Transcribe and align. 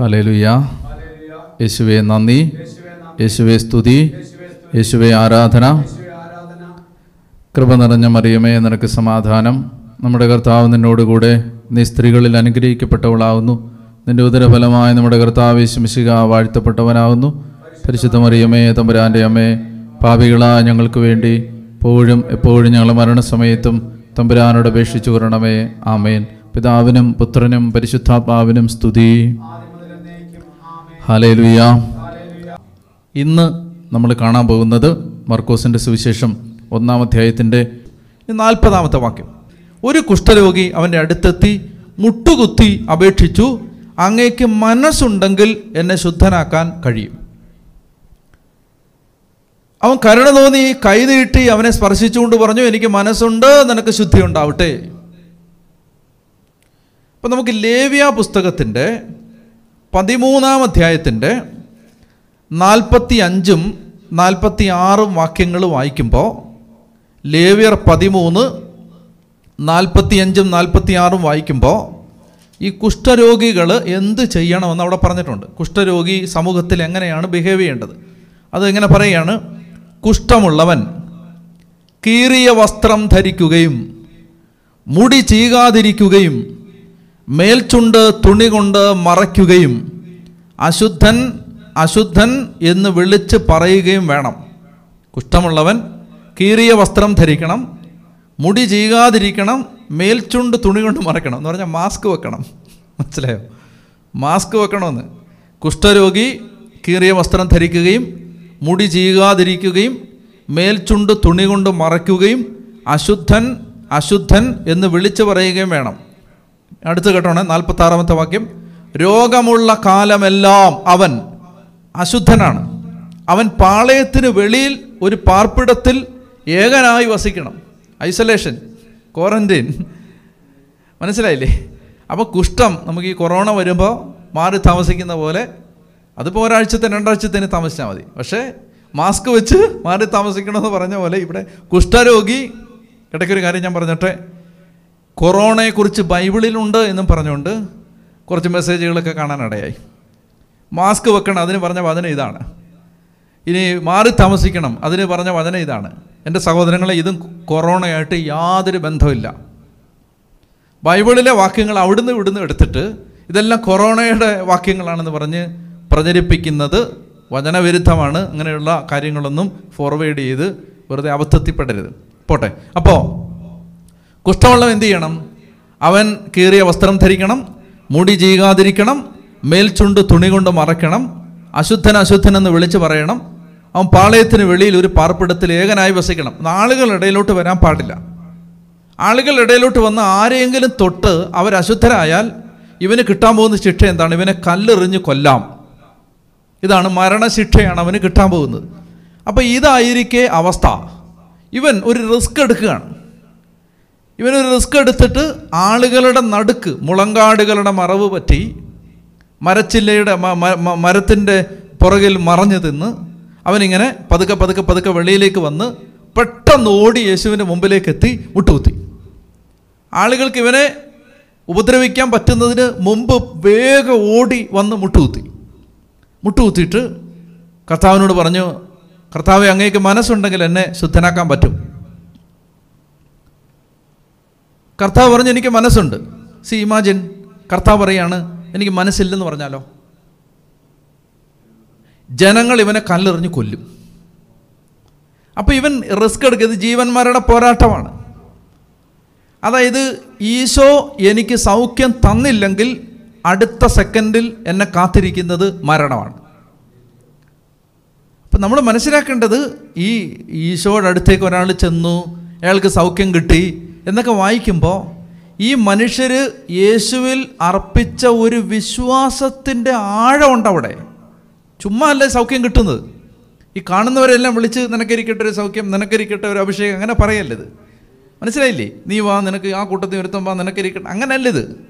Hallelujah 0.00 0.46
യേശുവെ 1.60 2.00
നന്ദി. 2.00 2.52
യേശുവെ 3.20 3.58
സ്തുതി. 3.58 4.12
യേശുവെ 4.74 5.14
ആരാധന. 5.14 5.82
കൃപ 7.56 7.74
നിറഞ്ഞ 7.74 8.06
മറിയമേ 8.06 8.58
നിനക്ക് 8.58 8.86
സമാധാനം. 8.86 9.70
നമ്മുടെ 10.04 10.26
കർത്താവ് 10.28 10.72
നിന്നോടുകൂടെ 10.72 11.44
നീ 11.72 11.84
സ്ത്രീകളിൽ 11.84 12.36
അനുഗ്രഹിക്കപ്പെട്ടവളാവുന്നു. 12.36 13.76
നിന്റെ 14.08 14.22
ഉദരഫലമായ 14.22 14.92
നമ്മുടെ 14.92 15.18
കർത്താവ് 15.18 15.66
ശമിശിക 15.66 16.10
വാഴ്ത്തപ്പെട്ടവനാവുന്നു. 16.10 17.44
പരിശുദ്ധ 17.88 18.16
മറിയമേ 18.16 18.72
തമ്പുരാന്റെ 18.72 19.24
അമ്മേ 19.24 19.54
പാപികളായ 20.04 20.62
ഞങ്ങൾക്ക് 20.62 21.00
വേണ്ടി 21.00 21.34
എപ്പോഴും 21.74 22.24
എപ്പോഴും 22.30 22.72
ഞങ്ങളുടെ 22.72 22.92
മരണസമയത്തും 22.92 23.92
തമ്പുരാനോട് 24.18 24.68
അപേക്ഷിച്ചു 24.68 25.10
കൊരണമേ 25.10 25.68
ആമേൻ. 25.86 26.26
പിതാവിനും 26.54 27.12
പുത്രനും 27.12 27.72
പരിശുദ്ധാത്മാവിനും 27.72 28.68
സ്തുതി. 28.68 29.38
ഹാലേലുയ. 31.08 31.60
ഇന്ന് 33.14 33.44
നമ്മൾ 33.94 34.12
കാണാൻ 34.12 34.46
പോകുന്നത് 34.46 34.88
മർക്കോസിന്റെ 35.28 35.78
സുവിശേഷം 35.78 36.36
ഒന്നാം 36.72 37.02
അധ്യായത്തിന്റെ 37.02 37.66
നാൽപ്പതാമത്തെ 38.30 38.96
വാക്യം. 38.96 39.28
ഒരു 39.84 39.98
കുഷ്ഠരോഗി 39.98 40.72
അവന്റെ 40.76 40.98
അടുത്തെത്തി 40.98 41.70
മുട്ടുകുത്തി 41.98 42.86
അപേക്ഷിച്ചു 42.92 43.60
അങ്ങേക്ക് 43.98 44.44
മനസ്സുണ്ടെങ്കിൽ 44.44 45.62
എന്നെ 45.76 45.96
ശുദ്ധനാക്കാൻ 45.96 46.82
കഴിയും. 46.86 47.18
അവൻ 49.82 49.96
കരുണ 50.06 50.36
തോന്നി 50.36 50.72
കൈ 50.86 51.04
നീട്ടി 51.04 51.46
അവനെ 51.46 51.70
സ്പർശിച്ചുകൊണ്ട് 51.70 52.36
പറഞ്ഞു 52.36 52.62
എനിക്ക് 52.62 52.86
മനസ്സുണ്ട് 52.86 53.70
നിനക്ക് 53.70 53.90
ശുദ്ധി 53.90 54.22
ഉണ്ടാവട്ടെ. 54.22 54.88
അപ്പം 57.14 57.30
നമുക്ക് 57.30 57.50
ലേവ്യ 57.64 58.12
പുസ്തകത്തിന്റെ 58.16 59.02
പതിമൂന്നാം 59.94 60.62
അധ്യായത്തിന്റെ 60.62 61.40
നാൽപ്പത്തി 62.52 63.14
അഞ്ചും 63.14 63.78
നാൽപ്പത്തി 64.12 64.64
ആറും 64.64 65.14
വാക്യങ്ങൾ 65.14 65.64
വായിക്കുമ്പോൾ 65.64 66.46
ലേവ്യർ 67.28 67.78
പതിമൂന്ന് 67.90 68.62
നാൽപ്പത്തി 69.60 70.16
അഞ്ചും 70.16 70.50
നാൽപ്പത്തി 70.50 70.92
ആറും 70.92 71.22
വായിക്കുമ്പോൾ 71.22 71.96
ഈ 72.64 72.70
കുഷ്ഠരോഗികൾ 72.70 73.72
എന്ത് 73.72 74.22
ചെയ്യണമെന്ന് 74.22 74.82
അവിടെ 74.82 74.96
പറഞ്ഞിട്ടുണ്ട്. 74.96 75.46
കുഷ്ഠരോഗി 75.46 76.24
സമൂഹത്തിൽ 76.24 76.82
എങ്ങനെയാണ് 76.82 77.26
ബിഹേവ് 77.26 77.60
ചെയ്യേണ്ടത്? 77.60 78.06
അതെങ്ങനെ 78.54 78.86
പറയുകയാണ്? 78.86 79.40
കുഷ്ഠമുള്ളവൻ 80.06 80.86
കീറിയ 82.06 82.50
വസ്ത്രം 82.50 83.06
ധരിക്കുകയും 83.06 84.06
മുടി 84.88 85.20
ചീകാതിരിക്കുകയും 85.20 86.65
മേൽചുണ്ട് 87.28 88.12
തുണി 88.26 88.44
കൊണ്ട് 88.44 88.94
മറയ്ക്കുകയും 88.94 90.02
അശുദ്ധൻ 90.60 91.32
അശുദ്ധൻ 91.76 92.48
എന്ന് 92.62 92.88
വിളിച്ച് 92.88 93.36
പറയുകയും 93.48 94.06
വേണം. 94.06 94.34
കുഷ്ഠമുള്ളവൻ 95.16 95.80
കീറിയ 96.40 96.72
വസ്ത്രം 96.72 97.14
ധരിക്കണം 97.14 97.78
മുടി 98.40 98.60
ചെയ്യാതിരിക്കണം 98.60 99.66
മേൽചുണ്ട് 99.90 100.56
തുണി 100.64 100.80
കൊണ്ട് 100.80 101.00
മറയ്ക്കണം. 101.00 101.36
എന്ന് 101.36 101.48
പറഞ്ഞാൽ 101.48 101.64
മാസ്ക് 101.64 102.08
വെക്കണം. 102.08 102.44
മനസ്സിലായോ? 103.00 103.40
മാസ്ക് 104.14 104.56
വെക്കണമെന്ന്. 104.56 105.02
കുഷ്ഠരോഗി 105.58 106.40
കീറിയ 106.88 107.12
വസ്ത്രം 107.12 107.48
ധരിക്കുകയും 107.52 108.34
മുടി 108.62 108.84
ചെയ്യാതിരിക്കുകയും 108.84 110.08
മേൽചുണ്ട് 110.50 111.12
തുണി 111.12 111.42
കൊണ്ട് 111.42 111.70
മറയ്ക്കുകയും 111.70 112.64
അശുദ്ധൻ 112.88 113.56
അശുദ്ധൻ 113.92 114.54
എന്ന് 114.68 114.86
വിളിച്ചു 114.86 115.22
പറയുകയും 115.22 115.68
വേണം. 115.68 116.05
അടുത്ത് 116.84 117.14
കേട്ടോണേ 117.14 117.42
നാൽപ്പത്തി 117.42 117.82
ആറാമത്തെ 117.82 118.12
വാക്യം. 118.12 118.66
രോഗമുള്ള 118.96 119.80
കാലമെല്ലാം 119.86 120.88
അവൻ 120.88 121.20
അശുദ്ധനാണ്. 121.96 122.60
അവൻ 123.28 123.48
പാളയത്തിന് 123.48 124.26
വെളിയിൽ 124.26 124.84
ഒരു 125.02 125.16
പാർപ്പിടത്തിൽ 125.16 126.06
ഏകനായി 126.48 127.04
വസിക്കണം. 127.04 127.62
ഐസൊലേഷൻ 128.02 128.56
ക്വാറന്റൈൻ 129.16 129.68
മനസ്സിലായില്ലേ? 131.02 131.68
അപ്പോൾ 132.10 132.24
കുഷ്ഠം 132.24 132.78
നമുക്ക് 132.84 133.08
ഈ 133.08 133.12
കൊറോണ 133.12 133.50
വരുമ്പോൾ 133.50 134.14
മാറി 134.34 134.58
താമസിക്കുന്ന 134.58 135.14
പോലെ 135.14 135.48
അതിപ്പോൾ 136.18 136.46
ഒരാഴ്ചത്തെ 136.46 136.88
രണ്ടാഴ്ചത്തേന് 136.88 137.46
താമസിച്ചാൽ 137.52 137.86
മതി. 137.86 138.02
പക്ഷേ 138.16 138.52
മാസ്ക് 138.94 139.30
വെച്ച് 139.30 139.56
മാറി 139.84 140.04
താമസിക്കണമെന്ന് 140.04 140.68
പറഞ്ഞ 140.68 140.94
പോലെ 140.94 141.18
ഇവിടെ 141.18 141.46
കുഷ്ഠരോഗി 141.72 142.52
ഇടയ്ക്കൊരു 143.14 143.42
കാര്യം 143.42 143.62
ഞാൻ 143.62 143.74
പറഞ്ഞിട്ടെ. 143.74 144.18
കൊറോണയെക്കുറിച്ച് 145.16 146.02
ബൈബിളിലുണ്ട് 146.02 146.78
എന്നും 146.78 147.06
പറഞ്ഞുകൊണ്ട് 147.06 147.68
കുറച്ച് 148.24 148.48
മെസ്സേജുകളൊക്കെ 148.48 149.10
കാണാനിടയായി. 149.10 149.74
മാസ്ക് 150.72 151.10
വെക്കണം 151.10 151.38
അതിന് 151.38 151.58
പറഞ്ഞ 151.58 151.80
വചനം 151.80 152.06
ഇതാണ്. 152.06 152.52
ഇനി 153.46 153.74
മാറി 153.74 154.10
താമസിക്കണം 154.20 154.78
അതിന് 154.84 155.04
പറഞ്ഞ 155.04 155.30
വചനം 155.30 155.56
ഇതാണ്. 155.56 155.90
എന്റെ 156.26 156.40
സഹോദരങ്ങളെ 156.40 156.94
ഇതും 156.94 157.42
കൊറോണയായിട്ട് 157.44 158.14
യാതൊരു 158.14 158.78
ബന്ധമില്ല 158.78 159.34
ബൈബിളിലെ 160.84 161.30
വാക്യങ്ങൾ 161.30 161.78
അവിടുന്ന് 161.78 162.12
ഇവിടുന്ന് 162.12 162.40
എടുത്തിട്ട് 162.40 162.96
ഇതെല്ലാം 163.30 163.60
കൊറോണയുടെ 163.60 164.40
വാക്യങ്ങളാണെന്ന് 164.40 165.10
പറഞ്ഞ് 165.10 165.46
പ്രചരിപ്പിക്കുന്നത് 165.92 166.94
വചനവിരുദ്ധമാണ്. 167.32 168.30
അങ്ങനെയുള്ള 168.30 168.86
കാര്യങ്ങളൊന്നും 168.92 169.52
ഫോർവേഡ് 169.76 170.18
ചെയ്ത് 170.18 170.46
വെറുതെ 170.90 171.10
അബദ്ധത്തിൽപ്പെടരുത്. 171.10 171.94
പോട്ടെ. 172.28 172.52
അപ്പോൾ 172.76 173.26
കുഷ്ഠമുള്ളവൻ 174.26 174.72
എന്ത് 174.72 174.84
ചെയ്യണം? 174.84 175.24
അവൻ 175.82 176.16
കീറിയ 176.36 176.62
വസ്ത്രം 176.62 176.96
ധരിക്കണം 176.96 177.54
മുടി 177.90 178.12
ചെയ്യാതിരിക്കണം 178.12 179.14
മേൽചുണ്ട് 179.44 180.00
തുണി 180.10 180.28
കൊണ്ട് 180.28 180.50
മറക്കണം 180.50 181.28
അശുദ്ധൻ 181.54 181.98
അശുദ്ധൻ 181.98 182.36
എന്ന് 182.36 182.50
വിളിച്ച് 182.50 182.78
പറയണം. 182.78 183.22
അവൻ 183.74 183.86
പാളയത്തിന് 183.86 184.42
വെളിയിൽ 184.42 184.76
ഒരു 184.76 184.86
പാർപ്പിടത്തിൽ 184.86 185.52
ഏകനായി 185.52 185.90
വസിക്കണം. 185.90 186.48
ആളുകളുടെ 186.48 186.94
ഇടയിലോട്ട് 186.94 187.32
വരാൻ 187.32 187.56
പാടില്ല. 187.56 187.98
ആളുകളുടെ 189.00 189.42
ഇടയിലോട്ട് 189.42 189.78
വന്ന് 189.78 190.02
ആരെയെങ്കിലും 190.02 190.70
തൊട്ട് 190.80 191.28
അവർ 191.34 191.54
അശുദ്ധരായാൽ 191.54 192.30
ഇവന് 192.80 193.02
കിട്ടാൻ 193.08 193.36
പോകുന്ന 193.36 193.56
ശിക്ഷ 193.56 193.84
എന്താണ്? 193.84 194.14
ഇവനെ 194.14 194.32
കല്ലെറിഞ്ഞ് 194.32 194.98
കൊല്ലാം. 194.98 195.60
ഇതാണ് 196.62 196.88
മരണശിക്ഷയാണ് 196.88 197.80
അവന് 197.80 197.98
കിട്ടാൻ 197.98 198.30
പോകുന്നത്. 198.30 198.62
അപ്പോൾ 199.28 199.42
ഇതായിരിക്കേ 199.42 200.26
അവസ്ഥ. 200.26 200.66
ഇവൻ 201.52 201.82
ഒരു 201.84 202.14
റിസ്ക് 202.14 202.40
എടുക്കുകയാണ്. 202.40 202.95
ഇവനൊരു 204.18 204.48
റിസ്ക് 204.54 204.76
എടുത്തിട്ട് 204.78 205.24
ആളുകളുടെ 205.54 206.20
നടുക്ക് 206.34 206.70
മുളങ്കാടുകളുടെ 206.82 207.72
മറവ് 207.80 208.06
പറ്റി 208.10 208.40
മരച്ചില്ലയുടെ 209.42 210.14
മരത്തിന്റെ 210.84 211.36
പുറകിൽ 211.82 212.14
മറഞ്ഞു 212.28 212.58
തിന്ന് 212.58 212.88
അവനിങ്ങനെ 213.46 213.88
പതുക്കെ 214.10 214.34
പതുക്കെ 214.34 214.62
പതുക്കെ 214.62 214.90
വെളിയിലേക്ക് 214.90 215.38
വന്ന് 215.38 215.66
പെട്ടെന്ന് 216.16 216.70
ഓടി 216.82 217.00
യേശുവിന്റെ 217.00 217.44
മുമ്പിലേക്ക് 217.44 217.88
എത്തി 217.88 218.10
മുട്ടുകുത്തി. 218.36 218.72
ആളുകൾക്ക് 219.92 220.38
ഇവനെ 220.38 220.64
ഉപദ്രവിക്കാൻ 221.48 222.10
പറ്റുന്നതിന് 222.10 222.66
മുമ്പ് 222.86 223.16
വേഗം 223.46 223.98
ഓടി 224.16 224.40
വന്ന് 224.52 224.76
മുട്ടുകുത്തി. 224.76 225.22
മുട്ടുകുത്തിയിട്ട് 226.24 226.82
കർത്താവിനോട് 227.70 228.12
പറഞ്ഞു 228.12 228.44
കർത്താവ് 229.12 229.46
അങ്ങേക്ക് 229.52 229.80
മനസ്സുണ്ടെങ്കിൽ 229.88 230.42
എന്നെ 230.44 230.64
ശുദ്ധനാക്കാൻ 230.80 231.28
പറ്റും. 231.28 231.52
കർത്താവ് 234.82 235.12
പറഞ്ഞു 235.14 235.30
എനിക്ക് 235.30 235.48
മനസ്സുണ്ട്. 235.48 235.96
സി 236.44 236.56
ഇമാജിൻ 236.56 237.10
കർത്താവ് 237.52 237.84
പറയാണ് 237.84 238.44
എനിക്ക് 238.54 238.72
മനസ്സില്ലെന്ന് 238.72 239.26
പറഞ്ഞാലോ? 239.26 239.70
ജനങ്ങൾ 242.10 242.60
ഇവനെ 242.60 242.80
കല്ലെറിഞ്ഞ് 242.90 243.28
കൊല്ലും. 243.28 243.76
അപ്പോൾ 245.38 245.52
ഇവൻ 245.52 245.82
റിസ്ക് 245.82 246.26
എടുക്കുന്നത് 246.26 246.58
ജീവന്മാരുടെ 246.58 247.18
പോരാട്ടമാണ്. 247.18 248.04
അതായത് 249.44 249.98
ഈശോ 250.20 250.96
എനിക്ക് 251.00 251.34
സൗഖ്യം 251.34 251.90
തന്നില്ലെങ്കിൽ 251.90 252.88
അടുത്ത 253.26 253.66
സെക്കൻഡിൽ 253.66 254.36
എന്നെ 254.46 254.66
കാത്തിരിക്കുന്നത് 254.76 255.64
മരണമാണ്. 255.64 256.14
അപ്പം 258.24 258.40
നമ്മൾ 258.40 258.60
മനസ്സിലാക്കേണ്ടത് 258.60 259.58
ഈ 259.76 260.20
ഈശോയുടെ 260.28 260.88
അടുത്തേക്ക് 260.88 261.24
ഒരാൾ 261.24 261.52
ചെന്നു 261.52 262.04
അയാൾക്ക് 262.42 262.66
സൗഖ്യം 262.66 263.14
കിട്ടി 263.14 263.65
എന്നൊക്കെ 263.86 264.12
വായിക്കുമ്പോൾ 264.12 264.96
ഈ 265.42 265.54
മനുഷ്യർ 265.54 266.30
യേശുവിൽ 266.50 267.26
അർപ്പിച്ച 267.40 268.06
ഒരു 268.06 268.36
വിശ്വാസത്തിന്റെ 268.36 269.70
ആഴമുണ്ട് 269.70 270.48
അവിടെ 270.48 270.78
ചുമ്മാ 271.60 271.90
അല്ലേ 271.90 272.08
സൗഖ്യം 272.08 272.44
കിട്ടുന്നത്? 272.44 272.84
ഈ 273.56 273.62
കാണുന്നവരെല്ലാം 273.70 274.34
വിളിച്ച് 274.34 274.60
നിനക്കിരിക്കട്ടെ 274.60 275.22
ഒരു 275.22 275.30
സൗഖ്യം 275.30 275.70
നിനക്കിരിക്കട്ടെ 275.70 276.26
ഒരു 276.26 276.38
അഭിഷേകം 276.38 276.74
അങ്ങനെ 276.74 276.94
പറയല്ലത്. 276.94 277.58
മനസ്സിലായില്ലേ? 278.22 278.70
നീ 278.86 278.98
വാ 278.98 279.20
നിനക്ക് 279.20 279.56
ആ 279.56 279.64
കൂട്ടത്തിൽ 279.64 280.00
ഒരുത്തം 280.00 280.24
വാ 280.24 280.34
നിനക്കരിക്കട്ടെ 280.34 280.88
അങ്ങനെ 280.88 281.14
ഇത് 281.14 281.66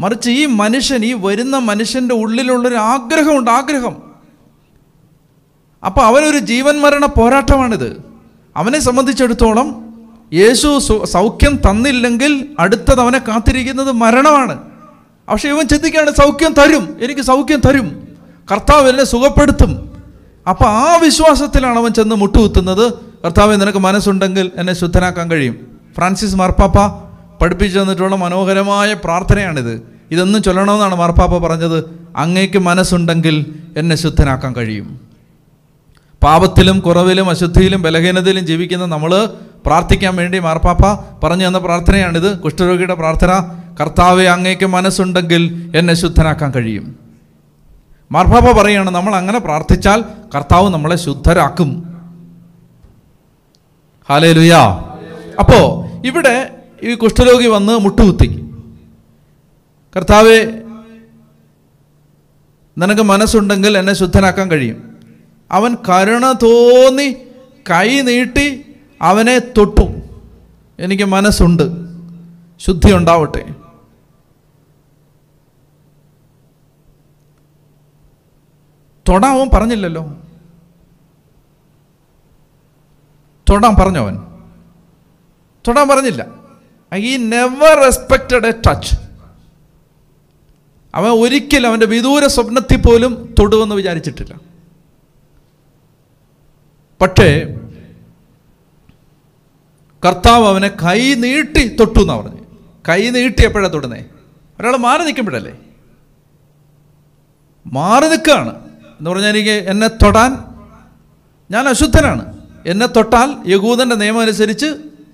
മറിച്ച് 0.00 0.30
ഈ 0.30 0.46
മനുഷ്യൻ 0.46 1.04
ഈ 1.04 1.12
വരുന്ന 1.12 1.58
മനുഷ്യന്റെ 1.58 2.14
ഉള്ളിലുള്ളൊരു 2.14 2.74
ആഗ്രഹമുണ്ട് 2.74 3.50
ആഗ്രഹം. 3.50 3.96
അപ്പോൾ 5.86 6.00
അവനൊരു 6.00 6.38
ജീവൻ 6.38 6.80
മരണ 6.80 7.06
പോരാട്ടമാണിത്. 7.06 8.02
അവനെ 8.56 8.78
സംബന്ധിച്ചിടത്തോളം 8.78 9.89
യേശു 10.32 10.78
സൗഖ്യം 11.04 11.56
തന്നില്ലെങ്കിൽ 11.56 12.46
അടുത്തത് 12.58 13.00
അവനെ 13.00 13.18
കാത്തിരിക്കുന്നത് 13.18 13.92
മരണമാണ്. 13.92 14.58
പക്ഷെ 15.28 15.48
ഇവൻ 15.48 15.68
ചിന്തിക്കുകയാണ് 15.68 16.10
സൗഖ്യം 16.10 16.52
തരും 16.52 16.96
എനിക്ക് 17.02 17.20
സൗഖ്യം 17.20 17.60
തരും. 17.60 18.08
കർത്താവ് 18.52 18.90
എന്നെ 18.90 19.04
സുഖപ്പെടുത്തും. 19.04 19.92
അപ്പം 20.50 20.66
ആ 20.66 20.96
വിശ്വാസത്തിലാണ് 20.96 21.78
അവൻ 21.78 21.92
ചെന്ന് 21.92 22.14
മുട്ടുകുത്തുന്നത്. 22.14 22.92
കർത്താവ് 23.24 23.60
നിനക്ക് 23.60 23.78
മനസ്സുണ്ടെങ്കിൽ 23.78 24.50
എന്നെ 24.56 24.74
ശുദ്ധനാക്കാൻ 24.74 25.30
കഴിയും. 25.30 25.56
ഫ്രാൻസിസ് 25.96 26.36
മാർപ്പാപ്പ 26.36 26.86
പഠിപ്പിച്ചു 27.42 27.78
തന്നിട്ടുള്ള 27.78 28.16
മനോഹരമായ 28.16 28.94
പ്രാർത്ഥനയാണിത്. 28.94 29.82
ഇതൊന്നും 30.10 30.42
ചൊല്ലണമെന്നാണ് 30.42 30.94
മാർപ്പാപ്പ 30.94 31.38
പറഞ്ഞത്. 31.38 32.00
അങ്ങേക്ക് 32.16 32.58
മനസ്സുണ്ടെങ്കിൽ 32.58 33.54
എന്നെ 33.76 33.96
ശുദ്ധനാക്കാൻ 33.96 34.56
കഴിയും. 34.56 35.00
പാപത്തിലും 36.22 36.80
കുറവിലും 36.80 37.30
അശുദ്ധിയിലും 37.30 37.82
ബലഹീനതയിലും 37.82 38.46
ജീവിക്കുന്ന 38.46 38.86
നമ്മൾ 38.86 39.28
പ്രാർത്ഥിക്കാൻ 39.66 40.16
വേണ്ടി 40.16 40.38
മാർപ്പാപ്പ 40.38 40.82
പറഞ്ഞു 41.26 41.46
തന്ന 41.48 41.58
പ്രാർത്ഥനയാണിത്. 41.58 42.40
കുഷ്ഠരോഗിയുടെ 42.40 42.94
പ്രാർത്ഥന 42.94 43.32
കർത്താവെ 43.80 44.24
അങ്ങേക്ക് 44.24 44.66
മനസ്സുണ്ടെങ്കിൽ 44.66 45.72
എന്നെ 45.76 45.94
ശുദ്ധനാക്കാൻ 45.94 46.50
കഴിയും. 46.50 46.98
മാർപ്പാപ്പ 48.12 48.62
പറയുകയാണ് 48.62 48.90
നമ്മൾ 48.90 49.14
അങ്ങനെ 49.14 49.38
പ്രാർത്ഥിച്ചാൽ 49.38 50.04
കർത്താവ് 50.34 50.70
നമ്മളെ 50.70 50.96
ശുദ്ധരാക്കും. 50.96 51.70
ഹാലേ 54.08 54.32
ലുയാ 54.32 54.62
അപ്പോൾ 55.38 55.62
ഇവിടെ 56.06 56.50
ഈ 56.82 56.94
കുഷ്ഠരോഗി 56.94 57.46
വന്ന് 57.46 57.78
മുട്ടുകുത്തി. 57.78 58.50
കർത്താവെ 59.96 60.62
നിനക്ക് 62.78 63.02
മനസ്സുണ്ടെങ്കിൽ 63.02 63.78
എന്നെ 63.78 63.92
ശുദ്ധനാക്കാൻ 63.92 64.50
കഴിയും. 64.50 64.98
അവൻ 65.50 65.76
കരുണ 65.88 66.32
തോന്നി 66.32 67.16
കൈ 67.70 68.00
നീട്ടി 68.00 68.64
അവനെ 69.02 69.38
തൊട്ടു. 69.38 70.00
എനിക്ക് 70.78 71.04
മനസ്സുണ്ട്. 71.04 71.62
ശുദ്ധി 72.58 72.92
ഉണ്ടാവട്ടെ. 72.92 73.54
തൊടാൻ 79.08 79.38
അവൻ 79.38 79.50
പറഞ്ഞില്ലല്ലോ. 79.54 80.04
തൊടാൻ 83.50 83.74
പറഞ്ഞു 83.74 83.98
അവൻ? 83.98 84.16
തൊടാൻ 85.68 85.88
പറഞ്ഞില്ല. 85.88 86.26
ഈ 86.96 87.16
നെവർ 87.16 87.84
റെസ്പെക്റ്റഡ് 87.84 88.46
എ 88.46 88.50
ടച്ച് 88.50 88.96
അവൻ 90.94 91.10
ഒരിക്കലും 91.10 91.68
അവന്റെ 91.68 91.86
വിദൂര 91.86 92.26
സ്വപ്നത്തിൽ 92.26 92.76
പോലും 92.76 93.34
തൊടുവെന്ന് 93.38 93.74
വിചാരിച്ചിട്ടില്ല. 93.74 94.40
പക്ഷേ 97.00 97.59
കർത്താവ് 100.04 100.46
അവനെ 100.46 100.68
കൈ 100.68 101.14
നീട്ടി 101.14 101.68
തൊട്ടു 101.68 101.98
എന്നാണ് 101.98 102.22
പറഞ്ഞു. 102.22 102.40
കൈ 102.88 103.10
നീട്ടി 103.10 103.44
എപ്പോഴാണ് 103.44 103.72
തൊടുന്നേ. 103.72 104.04
ഒരാൾ 104.60 104.76
മാറി 104.76 105.02
നിൽക്കുമ്പോഴല്ലേ? 105.02 105.52
മാറി 107.66 108.08
നിൽക്കുകയാണ്. 108.08 108.64
എന്ന് 108.68 109.10
പറഞ്ഞാൽ 109.10 109.28
എനിക്ക് 109.28 109.50
എന്നെ 109.50 109.88
തൊടാൻ 109.88 110.44
ഞാൻ 111.50 111.68
അശുദ്ധനാണ്. 111.68 112.38
എന്നെ 112.66 112.86
തൊട്ടാൽ 112.86 113.34
യകൂദന്റെ 113.46 113.96
നിയമം 113.96 114.20
അനുസരിച്ച് 114.20 114.66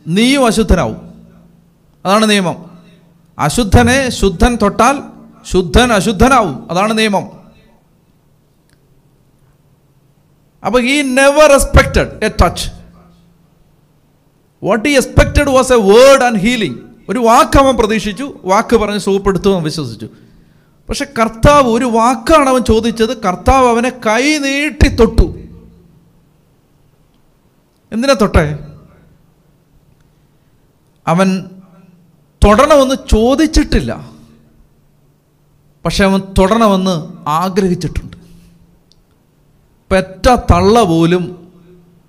നീയും 0.09 0.47
അശുദ്ധനാവും. 0.47 1.25
അതാണ് 2.05 2.31
നിയമം. 2.31 2.79
അശുദ്ധനെ 3.39 4.11
ശുദ്ധൻ 4.11 4.59
തൊട്ടാൽ 4.63 5.03
ശുദ്ധൻ 5.53 5.93
അശുദ്ധനാവും. 5.93 6.69
അതാണ് 6.71 6.99
നിയമം. 6.99 7.31
അപ്പോൾ 10.67 10.83
ഈ 10.83 11.03
never 11.03 11.51
respected 11.53 12.25
a 12.25 12.29
touch 12.29 12.71
what 14.63 14.89
ഈ 14.89 14.93
expected 14.93 15.51
was 15.51 15.73
a 15.73 15.77
word 15.77 16.25
and 16.25 16.39
healing 16.39 16.79
ഒരു 17.09 17.19
വാക്ക് 17.19 17.59
അവൻ 17.59 17.77
പ്രതീക്ഷിച്ചു 17.77 18.39
വാക്ക് 18.45 18.77
പറഞ്ഞ് 18.77 18.99
സുഖപ്പെടുത്തുമെന്ന് 18.99 19.65
വിശ്വസിച്ചു. 19.65 20.09
പക്ഷെ 20.89 21.05
കർത്താവ് 21.05 21.69
ഒരു 21.69 21.85
വാക്കാണ് 21.85 22.49
അവൻ 22.49 22.63
ചോദിച്ചത് 22.63 23.23
കർത്താവ് 23.23 23.69
അവനെ 23.69 23.91
കൈ 23.91 24.39
നീട്ടി 24.39 24.89
തൊട്ടു. 24.89 25.39
എന്തിനാ 27.93 28.15
തൊട്ടേ? 28.21 28.59
അവൻ 31.07 31.45
തൊടണമെന്ന് 32.45 32.95
ചോദിച്ചിട്ടില്ല. 33.11 34.11
പക്ഷെ 35.85 36.05
അവൻ 36.05 36.21
തൊടണമെന്ന് 36.39 37.29
ആഗ്രഹിച്ചിട്ടുണ്ട്. 37.29 38.17
പെറ്റ 39.91 40.35
തള്ള 40.35 40.83
പോലും 40.83 41.53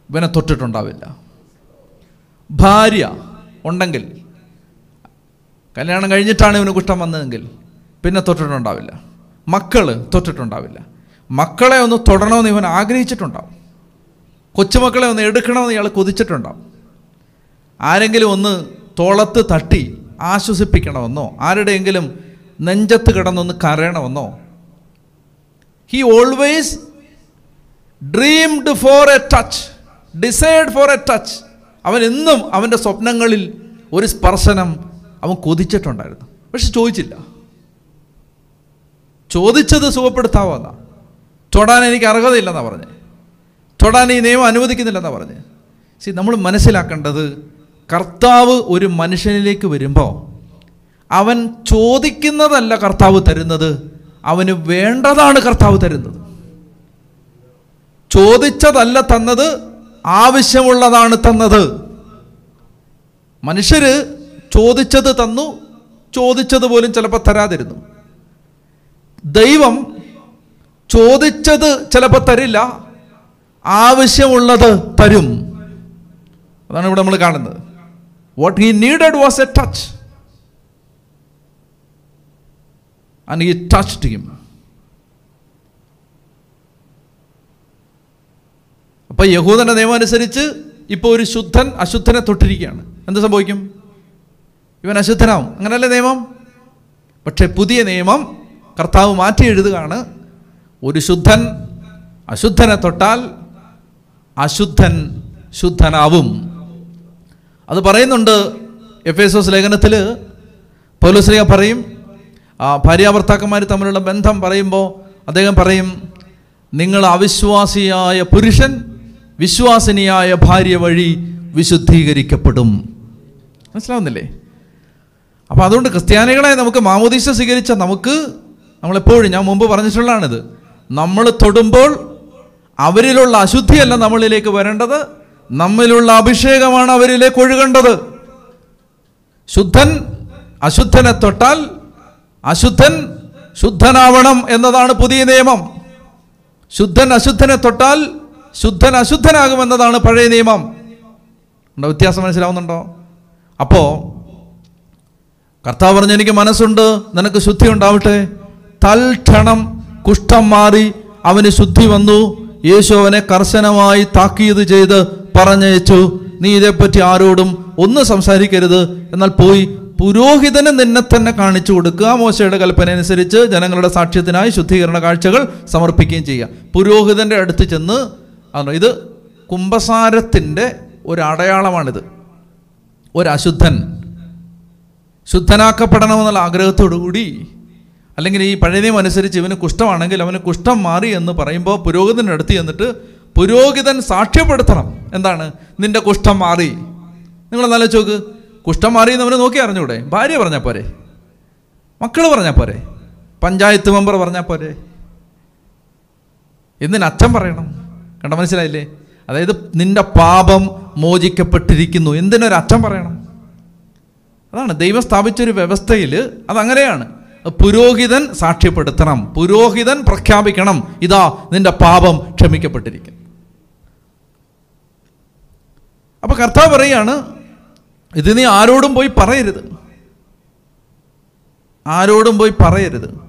ഇവനെ 0.09 0.27
തൊട്ടിട്ടുണ്ടാവില്ല. 0.27 1.26
ഭാര്യ 2.51 3.11
ഉണ്ടെങ്കിൽ 3.65 4.21
കല്യാണം 5.77 6.11
കഴിഞ്ഞിട്ടാണ് 6.11 6.57
ഇവന് 6.57 6.69
കുഷ്ഠം 6.69 6.99
വന്നതെങ്കിൽ 6.99 7.49
പിന്നെ 8.05 8.21
തൊട്ടിട്ടുണ്ടാവില്ല. 8.21 8.99
മക്കൾ 9.47 10.05
തൊട്ടിട്ടുണ്ടാവില്ല. 10.13 10.85
മക്കളെ 11.31 11.77
ഒന്ന് 11.77 11.95
തൊടണമെന്ന് 11.95 12.49
ഇവൻ 12.49 12.65
ആഗ്രഹിച്ചിട്ടുണ്ടാവും. 12.65 13.55
കൊച്ചുമക്കളെ 14.53 15.07
ഒന്ന് 15.07 15.21
എടുക്കണമെന്ന് 15.21 15.71
ഇയാൾ 15.71 15.87
കൊതിച്ചിട്ടുണ്ടാവും. 15.87 16.73
ആരെങ്കിലും 17.81 18.29
ഒന്ന് 18.29 18.65
തോളത്ത് 18.99 19.45
തട്ടി 19.51 20.01
ആശ്വസിപ്പിക്കണമെന്നോ 20.21 21.37
ആരുടെയെങ്കിലും 21.39 22.19
നെഞ്ചത്ത് 22.61 23.15
കിടന്നൊന്ന് 23.15 23.53
കരയണമെന്നോ. 23.63 24.39
He 25.87 26.01
always 26.01 26.79
dreamed 28.03 28.73
for 28.73 29.09
a 29.09 29.17
touch 29.17 30.17
decide 30.17 30.67
for 30.67 30.91
a 30.91 30.95
touch 30.95 31.46
അവൻ 31.87 32.01
എന്നും 32.03 32.39
അവന്റെ 32.53 32.77
സ്വപ്നങ്ങളിൽ 32.77 33.43
ഒരു 33.93 34.05
സ്പർശനം 34.05 34.69
അവൻ 35.23 35.35
കൊതിച്ചിട്ടുണ്ടായിരുന്നു. 35.35 36.25
പക്ഷെ 36.53 36.67
ചോദിച്ചില്ല. 36.71 37.13
ചോദിച്ചത് 39.31 39.87
സുഖപ്പെടുത്താവുന്ന? 39.89 40.69
തൊടാൻ 41.55 41.81
എനിക്ക് 41.83 42.05
അർഹതയില്ലെന്നാണ് 42.05 42.67
പറഞ്ഞത് 42.67 42.95
തൊടാൻ 43.83 44.11
ഈ 44.11 44.19
നിയമം 44.19 44.45
അനുവദിക്കുന്നില്ലെന്നാണ് 44.45 45.15
പറഞ്ഞത് 45.15 45.43
സി 46.03 46.11
നമ്മൾ 46.11 46.35
മനസ്സിലാക്കേണ്ടത് 46.35 47.23
കർത്താവ് 47.93 48.55
ഒരു 48.65 48.85
മനുഷ്യനിലേക്ക് 48.85 49.67
വരുമ്പോൾ 49.67 50.11
അവൻ 51.11 51.37
ചോദിക്കുന്നതല്ല 51.47 52.75
കർത്താവ് 52.75 53.21
തരുന്നത് 53.29 53.69
അവന് 54.25 54.51
വേണ്ടതാണ് 54.51 55.39
കർത്താവ് 55.39 55.77
തരുന്നത്. 55.81 56.17
ചോദിച്ചതല്ല 58.11 58.99
തന്നത് 58.99 59.47
ആവശ്യമുള്ളതാണ് 60.07 61.15
തന്നത്. 61.15 61.87
മനുഷ്യര് 63.43 64.17
ചോദിച്ചത് 64.51 65.23
തന്നു 65.23 65.59
ചോദിച്ചത് 66.13 66.65
പോലും 66.65 66.93
ചിലപ്പോൾ 66.93 67.19
തരാതിരുന്നു. 67.27 67.75
ദൈവം 69.25 69.97
ചോദിച്ചത് 70.89 71.91
ചിലപ്പോൾ 71.91 72.19
തരില്ല 72.19 72.85
ആവശ്യമുള്ളത് 73.65 74.95
തരും. 75.01 75.27
അതാണ് 76.71 76.85
ഇവിടെ 76.85 77.01
നമ്മൾ 77.01 77.15
കാണുന്നത്. 77.15 77.57
What 78.39 78.61
he 78.61 78.71
needed 78.71 79.17
was 79.17 79.41
a 79.41 79.45
touch 79.45 79.81
and 83.29 83.43
he 83.43 83.69
touched 83.75 84.09
him 84.09 84.36
അപ്പൊ 89.17 89.29
യഹൂദന്റെ 89.29 89.73
നിയമം 89.73 89.93
അനുസരിച്ച് 89.93 90.39
ഇപ്പോൾ 90.89 91.15
ഒരു 91.15 91.23
ശുദ്ധൻ 91.23 91.69
അശുദ്ധനെ 91.69 92.19
തൊട്ടിരിക്കുകയാണ്. 92.19 92.95
എന്ത് 93.07 93.19
സംഭവിക്കും? 93.19 93.71
ഇവൻ 94.83 94.97
അശുദ്ധനാവും. 94.97 95.57
അങ്ങനല്ലേ 95.57 95.89
നിയമം? 95.89 96.35
പക്ഷേ 97.25 97.45
പുതിയ 97.45 97.83
നിയമം 97.83 98.37
കർത്താവ് 98.79 99.15
മാറ്റി 99.15 99.45
എഴുതുകയാണ്. 99.45 100.05
ഒരു 100.83 100.99
ശുദ്ധൻ 100.99 101.47
അശുദ്ധനെ 102.29 102.75
തൊട്ടാൽ 102.75 103.29
അശുദ്ധൻ 104.37 105.21
ശുദ്ധനാവും. 105.53 106.27
അത് 107.69 107.79
പറയുന്നുണ്ട് 107.79 108.51
എഫ് 109.05 109.21
എസ് 109.21 109.37
എസ് 109.37 109.49
ലേഖനത്തിൽ 109.49 110.13
പൗലോസ്ലിക 111.03 111.41
പറയും 111.41 112.05
ആ 112.61 112.75
ഭാര്യാഭർത്താക്കന്മാർ 112.75 113.63
തമ്മിലുള്ള 113.63 113.99
ബന്ധം 113.99 114.41
പറയുമ്പോൾ 114.41 114.93
അദ്ദേഹം 115.27 115.55
പറയും 115.55 116.13
നിങ്ങൾ 116.73 117.05
അവിശ്വാസിയായ 117.05 118.21
പുരുഷൻ 118.21 118.93
വിശ്വാസിനിയായ 119.39 120.33
ഭാര്യ 120.33 120.75
വഴി 120.75 121.17
വിശുദ്ധീകരിക്കപ്പെടും. 121.55 122.67
മനസ്സിലാവുന്നില്ലേ? 123.75 124.29
അപ്പോൾ 125.51 125.63
അതുകൊണ്ട് 125.63 125.89
ക്രിസ്ത്യാനികളെ 125.89 126.55
നമുക്ക് 126.55 126.77
മാമോദീസ 126.77 127.29
സ്വീകരിച്ച 127.29 127.71
നമുക്ക് 127.71 128.25
നമ്മളെപ്പോഴും 128.83 129.31
ഞാൻ 129.31 129.43
മുമ്പ് 129.43 129.69
പറഞ്ഞിട്ടുള്ളതാണിത്. 129.71 130.57
നമ്മൾ 130.91 131.29
തൊടുമ്പോൾ 131.29 132.17
അവരിലുള്ള 132.79 133.37
അശുദ്ധിയല്ല 133.37 133.95
നമ്മളിലേക്ക് 133.95 134.47
വരേണ്ടത്. 134.47 135.05
നമ്മിലുള്ള 135.51 136.11
അഭിഷേകമാണ് 136.11 136.91
അവരിലേക്ക് 136.91 137.41
ഒഴുകേണ്ടത്. 137.41 137.99
ശുദ്ധൻ 139.47 140.05
അശുദ്ധനെ 140.63 141.11
തൊട്ടാൽ 141.11 141.65
അശുദ്ധൻ 142.45 143.17
ശുദ്ധനാവണം 143.61 144.45
എന്നതാണ് 144.49 144.93
പുതിയ 144.93 145.23
നിയമം. 145.23 145.69
ശുദ്ധൻ 146.71 147.13
അശുദ്ധനെ 147.13 147.55
തൊട്ടാൽ 147.55 148.16
ശുദ്ധൻ 148.61 148.95
അശുദ്ധനാകുമെന്നതാണ് 148.95 149.97
പഴയ 149.97 150.27
നിയമം. 150.27 150.75
ഉണ്ടോ? 151.77 151.89
വ്യത്യാസം 151.89 152.23
മനസ്സിലാവുന്നുണ്ടോ? 152.23 152.95
അപ്പോൾ 153.61 154.17
കർത്താവ് 155.67 155.99
പറഞ്ഞു 155.99 156.13
എനിക്ക് 156.13 156.31
മനസ്സുണ്ട് 156.31 156.99
നിനക്ക് 157.15 157.39
ശുദ്ധി 157.39 157.69
ഉണ്ടാവട്ടെ. 157.69 158.27
തൽക്ഷണം 158.83 159.87
കുഷ്ഠം 160.07 160.49
മാറി 160.49 160.93
അവന് 161.25 161.49
ശുദ്ധി 161.49 161.85
വന്നു. 161.85 162.37
യേശു 162.65 162.93
അവനെ 162.93 163.19
കർശനമായി 163.19 164.03
താക്കീത് 164.03 164.63
ചെയ്ത് 164.63 165.07
പറഞ്ഞയച്ചു. 165.07 166.19
നീ 166.41 166.57
ഇതേപ്പറ്റി 166.57 166.99
ആരോടും 166.99 167.75
ഒന്നും 167.79 168.05
സംസാരിക്കരുത്. 168.05 169.09
എന്നാൽ 169.13 169.27
പോയി 169.27 169.65
പുരോഹിതന് 170.01 170.79
നിന്നെ 170.79 171.01
തന്നെ 171.01 171.31
കാണിച്ചു 171.31 171.73
കൊടുക്കുക. 171.73 172.07
മോശയുടെ 172.07 172.57
കൽപ്പന 172.57 172.89
അനുസരിച്ച് 172.89 173.37
ജനങ്ങളുടെ 173.37 173.87
സാക്ഷ്യത്തിനായി 173.87 174.49
ശുദ്ധീകരണ 174.49 174.97
കാഴ്ചകൾ 174.99 175.47
സമർപ്പിക്കുകയും 175.67 176.25
ചെയ്യുക. 176.25 176.47
പുരോഹിതന്റെ 176.73 177.35
അടുത്ത് 177.35 177.63
ചെന്ന് 177.63 178.26
ആണ്? 178.55 178.69
ഇത് 178.69 179.07
കുംഭസാരത്തിന്റെ 179.51 180.75
ഒരു 181.05 181.21
അടയാളമാണിത് 181.21 182.11
ഒരു 183.15 183.29
അശുദ്ധൻ 183.29 183.97
ശുദ്ധനാക്കപ്പെടണമെന്നുള്ള 185.25 186.39
ആഗ്രഹത്തോടുകൂടി 186.39 187.47
അല്ലെങ്കിൽ 188.17 188.43
ഈ 188.43 188.59
പഴയ 188.59 188.81
നിയമം 188.81 188.97
അനുസരിച്ച് 188.97 189.39
ഇവന് 189.39 189.53
കുഷ്ഠമാണെങ്കിൽ 189.53 190.21
അവന് 190.21 190.37
കുഷ്ഠം 190.37 190.83
മാറി 190.83 191.07
എന്ന് 191.07 191.31
പറയുമ്പോൾ 191.31 191.83
പുരോഹിതന്റെ 191.83 192.33
അടുത്ത് 192.33 192.49
ചെന്നിട്ട് 192.49 192.93
പുരോഹിതൻ 193.39 194.01
സാക്ഷ്യപ്പെടുത്തണം. 194.01 195.05
എന്താണ്? 195.13 195.51
നിന്റെ 195.79 195.99
കുഷ്ഠം 195.99 196.39
മാറി. 196.39 196.69
നിങ്ങൾ 197.51 197.67
നല്ല 197.67 197.85
ചോക്ക് 197.85 198.23
കുഷ്ഠം 198.67 198.93
മാറി 198.93 199.11
എന്ന് 199.11 199.23
അവന് 199.23 199.35
നോക്കി 199.35 199.57
അറിഞ്ഞൂടെ? 199.57 200.03
ഭാര്യ 200.03 200.37
പറഞ്ഞാൽ 200.37 200.59
പോരെ? 200.59 200.93
മക്കൾ 202.01 202.33
പറഞ്ഞാൽ 202.33 202.51
പോരെ? 202.51 202.83
പഞ്ചായത്ത് 203.43 203.91
മെമ്പർ 203.91 204.15
പറഞ്ഞാൽ 204.15 204.41
പോരെ? 204.41 204.75
എന്തിനച്ഛൻ 206.81 207.33
പറയണം? 207.33 207.86
കണ്ട 208.23 208.33
മനസ്സിലായില്ലേ? 208.33 208.85
അതായത് 209.29 209.71
നിന്റെ 209.75 210.01
പാപം 210.01 210.91
മോചിക്കപ്പെട്ടിരിക്കുന്നു. 210.97 212.11
എന്തിനൊരു 212.11 212.53
അച്ഛൻ 212.53 212.81
പറയണം? 212.83 213.27
അതാണ് 214.53 214.79
ദൈവം 214.79 215.01
സ്ഥാപിച്ചൊരു 215.01 215.51
വ്യവസ്ഥയിൽ 215.51 216.31
അതങ്ങനെയാണ്. 216.49 217.17
പുരോഹിതൻ 217.63 218.33
സാക്ഷ്യപ്പെടുത്തണം 218.33 219.25
പുരോഹിതൻ 219.25 220.01
പ്രഖ്യാപിക്കണം 220.07 220.95
ഇതാ 221.01 221.37
നിന്റെ 221.53 221.69
പാപം 221.69 222.33
ക്ഷമിക്കപ്പെട്ടിരിക്കുന്നു. 222.33 223.17
അപ്പൊ 226.23 226.35
കർത്താവ് 226.37 226.75
പറയാണ് 226.75 227.23
ഇത് 228.15 228.37
നീ 228.37 228.45
ആരോടും 228.45 228.95
പോയി 228.95 229.07
പറയരുത്. 229.07 229.77
ആരോടും 231.87 232.37
പോയി 232.37 232.53
പറയരുത്. 232.61 233.26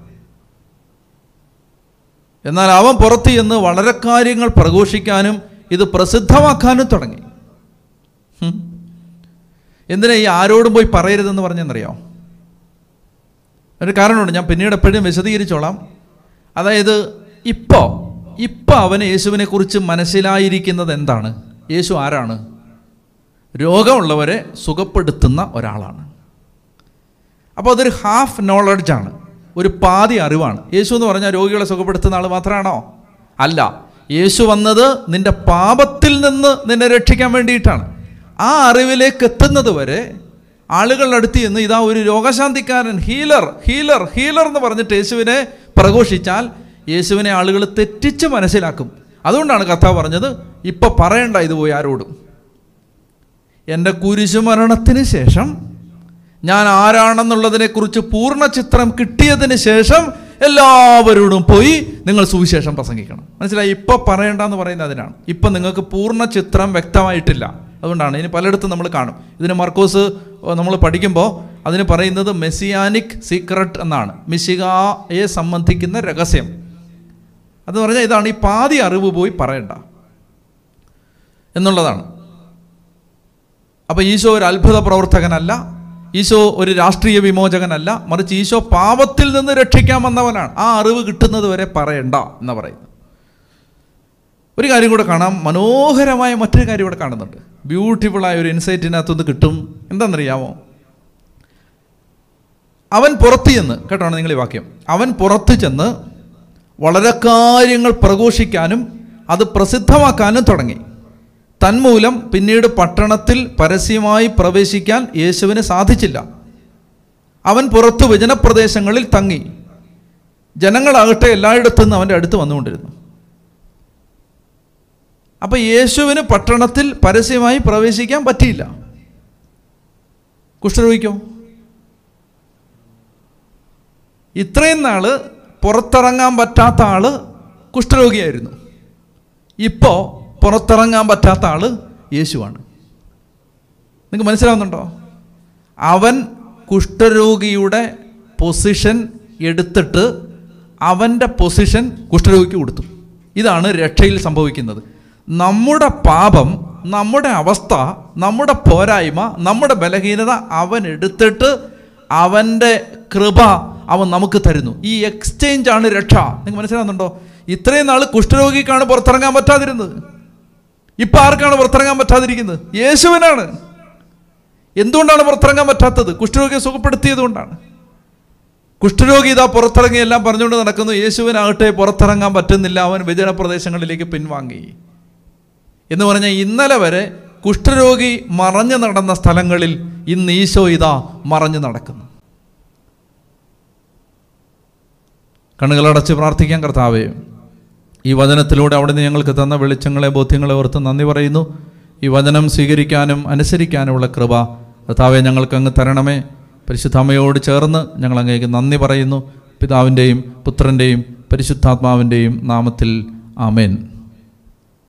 എന്നാൽ 2.45 2.67
അവൻ 2.67 2.95
പുറത്ത് 2.95 3.29
ചെന്ന് 3.29 3.55
വളരെ 3.55 3.91
കാര്യങ്ങൾ 3.91 4.47
പ്രഘോഷിക്കാനും 4.47 5.41
ഇത് 5.71 5.83
പ്രസിദ്ധമാക്കാനും 5.83 6.85
തുടങ്ങി. 6.85 7.17
എന്തിനാ 9.89 10.13
ഈ 10.13 10.25
ആരോടും 10.25 10.73
പോയി 10.73 10.85
പറയരുതെന്ന് 10.93 11.41
പറഞ്ഞെന്നറിയോ? 11.41 11.97
ഒരു 13.81 13.93
കാരണമുണ്ട്. 13.97 14.33
ഞാൻ 14.33 14.43
പിന്നീട് 14.43 14.75
എപ്പോഴും 14.75 15.03
വിശദീകരിച്ചോളാം. 15.03 15.87
അതായത് 16.57 17.13
ഇപ്പോൾ 17.45 18.09
ഇപ്പോൾ 18.41 18.75
അവന് 18.75 19.03
യേശുവിനെക്കുറിച്ച് 19.03 19.77
മനസ്സിലായിരിക്കുന്നത് 19.77 20.93
എന്താണ്? 20.93 21.41
യേശു 21.71 21.93
ആരാണ്? 21.93 22.47
രോഗമുള്ളവരെ 23.57 24.45
സുഖപ്പെടുത്തുന്ന 24.65 25.51
ഒരാളാണ്. 25.55 26.11
അപ്പോൾ 27.57 27.71
അതൊരു 27.71 27.91
ഹാഫ് 28.03 28.41
നോളജാണ് 28.41 29.28
ഒരു 29.59 29.67
പാതി 29.67 30.15
അറിവാണ്. 30.15 30.57
യേശു 30.73 30.95
എന്ന് 30.95 31.07
പറഞ്ഞാൽ 31.07 31.33
രോഗികളെ 31.33 31.65
സുഖപ്പെടുത്തുന്ന 31.65 32.15
ആൾ 32.15 32.27
മാത്രമാണോ 32.27 32.75
അല്ല. 33.39 33.85
യേശു 34.11 34.43
വന്നത് 34.43 34.85
നിന്റെ 35.09 35.29
പാപത്തിൽ 35.29 36.13
നിന്ന് 36.29 36.69
നിന്നെ 36.69 36.87
രക്ഷിക്കാൻ 36.87 37.31
വേണ്ടിയിട്ടാണ്. 37.31 37.83
ആ 38.39 38.49
അറിവിലേക്ക് 38.69 39.23
എത്തുന്നത് 39.23 39.71
വരെ 39.71 40.13
ആളുകളുടെ 40.71 41.15
അടുത്ത് 41.15 41.39
ചെന്ന് 41.39 41.59
ഇതാ 41.59 41.79
ഒരു 41.79 41.99
രോഗശാന്തിക്കാരൻ 41.99 42.97
ഹീലർ 42.97 43.45
ഹീലർ 43.67 44.03
ഹീലർ 44.15 44.47
എന്ന് 44.47 44.59
പറഞ്ഞിട്ട് 44.59 44.93
യേശുവിനെ 44.93 45.47
പ്രഘോഷിച്ചാൽ 45.77 46.49
യേശുവിനെ 46.89 47.29
ആളുകൾ 47.29 47.65
തെറ്റിച്ച് 47.65 48.27
മനസ്സിലാക്കും. 48.27 48.91
അതുകൊണ്ടാണ് 49.25 49.65
കഥ 49.65 49.85
പറഞ്ഞത് 49.87 50.37
ഇപ്പം 50.65 50.95
പറയണ്ട 50.99 51.37
ഇത് 51.37 51.53
പോയി 51.53 51.71
ആരോടും. 51.71 52.15
എന്റെ 53.67 53.91
കുരിശുമരണത്തിന് 53.91 55.03
ശേഷം 55.03 55.47
ഞാൻ 56.43 56.67
ആരാണെന്നുള്ളതിനെക്കുറിച്ച് 56.67 57.99
പൂർണ 57.99 58.45
ചിത്രം 58.45 58.93
കിട്ടിയതിന് 58.99 59.55
ശേഷം 59.55 60.13
എല്ലാവരോടും 60.45 61.41
പോയി 61.41 61.93
നിങ്ങൾ 62.07 62.25
സുവിശേഷം 62.25 62.75
പ്രസംഗിക്കണം. 62.75 63.27
മനസ്സിലായി? 63.41 63.69
ഇപ്പൊ 63.69 64.05
പറയണ്ടെന്ന് 64.07 64.57
പറയുന്നത് 64.57 64.87
അതിനാണ്. 64.87 65.13
ഇപ്പൊ 65.27 65.49
നിങ്ങൾക്ക് 65.49 65.79
പൂർണ 65.79 66.23
ചിത്രം 66.23 66.73
വ്യക്തമായിട്ടില്ല. 66.73 67.45
അതുകൊണ്ടാണ് 67.83 68.17
ഇനി 68.17 68.27
പലയിടത്തും 68.27 68.69
നമ്മൾ 68.69 68.87
കാണും. 68.87 69.15
ഇതിന് 69.39 69.53
മർക്കോസ് 69.53 70.11
നമ്മൾ 70.43 70.75
പഠിക്കുമ്പോൾ 70.75 71.49
അതിന് 71.67 71.83
പറയുന്നത് 71.83 72.31
മെസ്സിയാനിക് 72.31 73.21
സീക്രട്ട് 73.21 73.79
എന്നാണ്. 73.79 74.17
മിശികയെ 74.29 75.25
സംബന്ധിക്കുന്ന 75.25 75.99
രഹസ്യം. 75.99 76.73
അത് 77.67 77.79
പറഞ്ഞാൽ 77.79 78.01
ഇതാണ്. 78.01 78.27
ഈ 78.27 78.31
പാതി 78.31 78.77
അറിവ് 78.77 79.11
പോയി 79.11 79.33
പറയണ്ട. 79.39 79.71
എന്നുള്ളതാണ്. 81.55 82.03
അപ്പോൾ 83.89 84.01
ഈശോ 84.01 84.37
ഒരു 84.37 84.45
അത്ഭുത 84.45 84.79
പ്രവർത്തകനല്ല. 84.79 85.78
ഈശോ 86.15 86.55
ഒരു 86.57 86.71
രാഷ്ട്രീയ 86.71 87.19
വിമോചകനല്ല 87.19 88.03
മറിച്ച് 88.07 88.35
ഈശോ 88.35 88.59
പാപത്തിൽ 88.59 89.39
നിന്ന് 89.39 89.51
രക്ഷിക്കാൻ 89.51 90.01
വന്നവനാണ്. 90.01 90.55
ആ 90.57 90.79
അറിവ് 90.79 91.07
കിട്ടുന്നത് 91.07 91.47
വരെ 91.47 91.65
പറയണ്ട 91.65 92.15
എന്ന് 92.15 92.53
പറയുന്നു 92.53 92.81
ഒരു 94.57 94.71
കാര്യം 94.71 94.89
കൂടെ 94.89 95.03
കാണാം 95.03 95.43
മനോഹരമായ 95.43 96.35
മറ്റൊരു 96.35 96.67
കാര്യം 96.69 96.83
ഇവിടെ 96.83 96.95
കാണുന്നുണ്ട്. 96.95 97.37
ബ്യൂട്ടിഫുള്ളായ 97.65 98.41
ഒരു 98.41 98.47
ഇൻസൈറ്റിനകത്തുനിന്ന് 98.47 99.23
കിട്ടും. 99.27 99.79
എന്താണെന്നറിയാമോ? 99.91 100.59
അവൻ 102.93 103.13
പുറത്ത് 103.13 103.49
ചെന്ന് 103.49 103.89
കേട്ടോ 103.89 104.09
നിങ്ങൾ 104.09 104.31
ഈ 104.31 104.35
വാക്യം? 104.35 104.65
അവൻ 104.89 105.11
പുറത്ത് 105.11 105.59
ചെന്ന് 105.59 105.95
വളരെ 106.81 107.11
കാര്യങ്ങൾ 107.11 107.91
പ്രഘോഷിക്കാനും 107.91 108.99
അത് 109.29 109.43
പ്രസിദ്ധമാക്കാനും 109.43 110.43
തുടങ്ങി. 110.49 110.77
തന്മൂലം 111.63 112.31
പിന്നീട് 112.31 112.75
പട്ടണത്തിൽ 112.75 113.47
പരസ്യമായി 113.59 114.27
പ്രവേശിക്കാൻ 114.27 115.07
യേശുവിന് 115.15 115.61
സാധിച്ചില്ല. 115.61 116.23
അവൻ 117.45 117.67
പുറത്തു 117.67 118.05
വിജനപ്രദേശങ്ങളിൽ 118.05 119.03
തങ്ങി. 119.03 119.51
ജനങ്ങളാകട്ടെ 120.57 121.25
എല്ലായിടത്തു 121.25 121.81
നിന്ന് 121.81 121.95
അവന്റെ 121.95 122.15
അടുത്ത് 122.15 122.35
വന്നുകൊണ്ടിരുന്നു. 122.35 122.87
അപ്പൊ 125.43 125.57
യേശുവിന് 125.57 126.21
പട്ടണത്തിൽ 126.21 126.93
പരസ്യമായി 126.93 127.57
പ്രവേശിക്കാൻ 127.57 128.25
പറ്റിയില്ല. 128.25 128.75
കുഷ്ഠരോഗിക്കോ? 130.63 131.17
ഇത്രയും 134.35 134.83
നാൾ 134.83 135.17
പുറത്തിറങ്ങാൻ 135.63 136.37
പറ്റാത്ത 136.37 136.81
ആൾ 136.81 137.07
കുഷ്ഠരോഗിയായിരുന്നു. 137.75 138.51
ഇപ്പോൾ 139.59 140.28
പുറത്തിറങ്ങാൻ 140.43 141.07
പറ്റാത്ത 141.07 141.45
ആൾ 141.45 141.77
യേശുവാണ്. 142.13 142.55
നിങ്ങൾക്ക് 142.55 144.25
മനസ്സിലാവുന്നുണ്ടോ? 144.25 144.91
അവൻ 145.79 146.23
കുഷ്ഠരോഗിയുടെ 146.71 147.93
പൊസിഷൻ 148.41 149.07
എടുത്തിട്ട് 149.41 150.21
അവന്റെ 150.81 151.25
പൊസിഷൻ 151.25 152.07
കുഷ്ഠരോഗിക്ക് 152.13 152.55
കൊടുത്തു. 152.55 152.81
ഇതാണ് 153.35 153.67
രക്ഷയിൽ 153.67 154.21
സംഭവിക്കുന്നത്. 154.21 154.83
നമ്മുടെ 155.29 155.87
പാപം 155.87 156.79
നമ്മുടെ 156.85 157.29
അവസ്ഥ 157.29 157.73
നമ്മുടെ 158.17 158.53
പോരായ്മ 158.53 159.35
നമ്മുടെ 159.37 159.73
ബലഹീനത 159.73 160.29
അവൻ 160.49 160.87
എടുത്തിട്ട് 160.87 161.59
അവന്റെ 162.11 162.85
കൃപ 163.15 163.41
അവൻ 163.89 164.09
നമുക്ക് 164.09 164.41
തരുന്നു. 164.47 164.83
ഈ 164.85 165.03
എക്സ്ചേഞ്ച് 165.03 165.69
ആണ് 165.69 165.87
രക്ഷ. 165.87 166.13
നിങ്ങൾക്ക് 166.13 166.57
മനസ്സിലാവുന്നുണ്ടോ? 166.57 167.21
ഇത്രയും 167.47 167.87
നാൾ 167.87 168.03
കുഷ്ഠരോഗിക്കാണ് 168.03 168.85
പുറത്തിറങ്ങാൻ 168.85 169.33
പറ്റാതിരുന്നത്. 169.33 170.18
ഇപ്പൊ 170.99 171.19
ആർക്കാണ് 171.19 171.55
പുറത്തിറങ്ങാൻ 171.55 171.97
പറ്റാതിരിക്കുന്നത്? 171.97 172.59
യേശുവിനാണ്. 172.75 173.57
എന്തുകൊണ്ടാണ് 174.77 175.23
പുറത്തിറങ്ങാൻ 175.23 175.67
പറ്റാത്തത്? 175.67 176.15
കുഷ്ഠരോഗിയെ 176.15 176.59
സുഖപ്പെടുത്തിയത് 176.59 177.17
കൊണ്ടാണ്. 177.17 177.57
കുഷ്ഠരോഗി 178.83 179.27
ഇതാ 179.27 179.45
പുറത്തിറങ്ങി 179.45 179.99
എല്ലാം 179.99 180.23
പറഞ്ഞുകൊണ്ട് 180.23 180.55
നടക്കുന്നു. 180.55 180.93
യേശുവിനാകട്ടെ 180.93 181.71
പുറത്തിറങ്ങാൻ 181.71 182.33
പറ്റുന്നില്ല. 182.33 182.79
അവൻ 182.79 183.05
വിജന 183.05 183.29
പ്രദേശങ്ങളിലേക്ക് 183.29 184.03
പിൻവാങ്ങി. 184.03 184.75
എന്ന് 185.91 186.05
പറഞ്ഞാൽ 186.05 186.29
ഇന്നലെ 186.29 186.75
വരെ 186.75 187.15
കുഷ്ഠരോഗി 187.45 188.25
മറഞ്ഞു 188.29 188.75
നടന്ന 188.75 189.13
സ്ഥലങ്ങളിൽ 189.13 189.91
ഇന്ന് 190.07 190.31
ഈശോ 190.31 190.69
ഇതാ 190.69 191.21
മറഞ്ഞു 191.25 191.59
നടക്കുന്നു. 191.59 192.09
കണ്ണുകളടച്ച് 195.63 196.13
പ്രാർത്ഥിക്കാൻ 196.13 196.63
കർത്താവേ. 196.63 197.07
ഈ 198.05 198.13
വചനത്തിലൂടെ 198.13 198.75
അവിടുന്ന് 198.75 199.01
ഞങ്ങൾക്ക് 199.01 199.43
തന്ന 199.43 199.55
വെളിച്ചങ്ങളെ 199.55 200.07
ബോധ്യങ്ങളെ 200.07 200.53
ഓർത്ത് 200.53 200.85
നന്ദി 200.85 201.03
പറയുന്നു. 201.03 201.57
ഈ 202.03 202.07
വചനം 202.07 202.49
സ്വീകരിക്കാനും 202.49 203.27
അനുസരിക്കാനുമുള്ള 203.27 204.07
കൃപ 204.07 204.43
കർത്താവെ 204.89 205.19
ഞങ്ങൾക്ക് 205.19 205.55
അങ്ങ് 205.55 205.71
തരണമേ. 205.79 206.19
പരിശുദ്ധാമയോട് 206.69 207.39
ചേർന്ന് 207.39 207.99
ഞങ്ങൾ 207.99 208.19
അങ്ങേക്ക് 208.19 208.53
നന്ദി 208.53 208.77
പറയുന്നു. 208.77 209.31
പിതാവിന്റെയും 209.61 210.23
പുത്രന്റെയും 210.45 211.05
പരിശുദ്ധാത്മാവിന്റെയും 211.31 212.41
നാമത്തിൽ 212.43 213.05
ആമേൻ. 213.39 213.88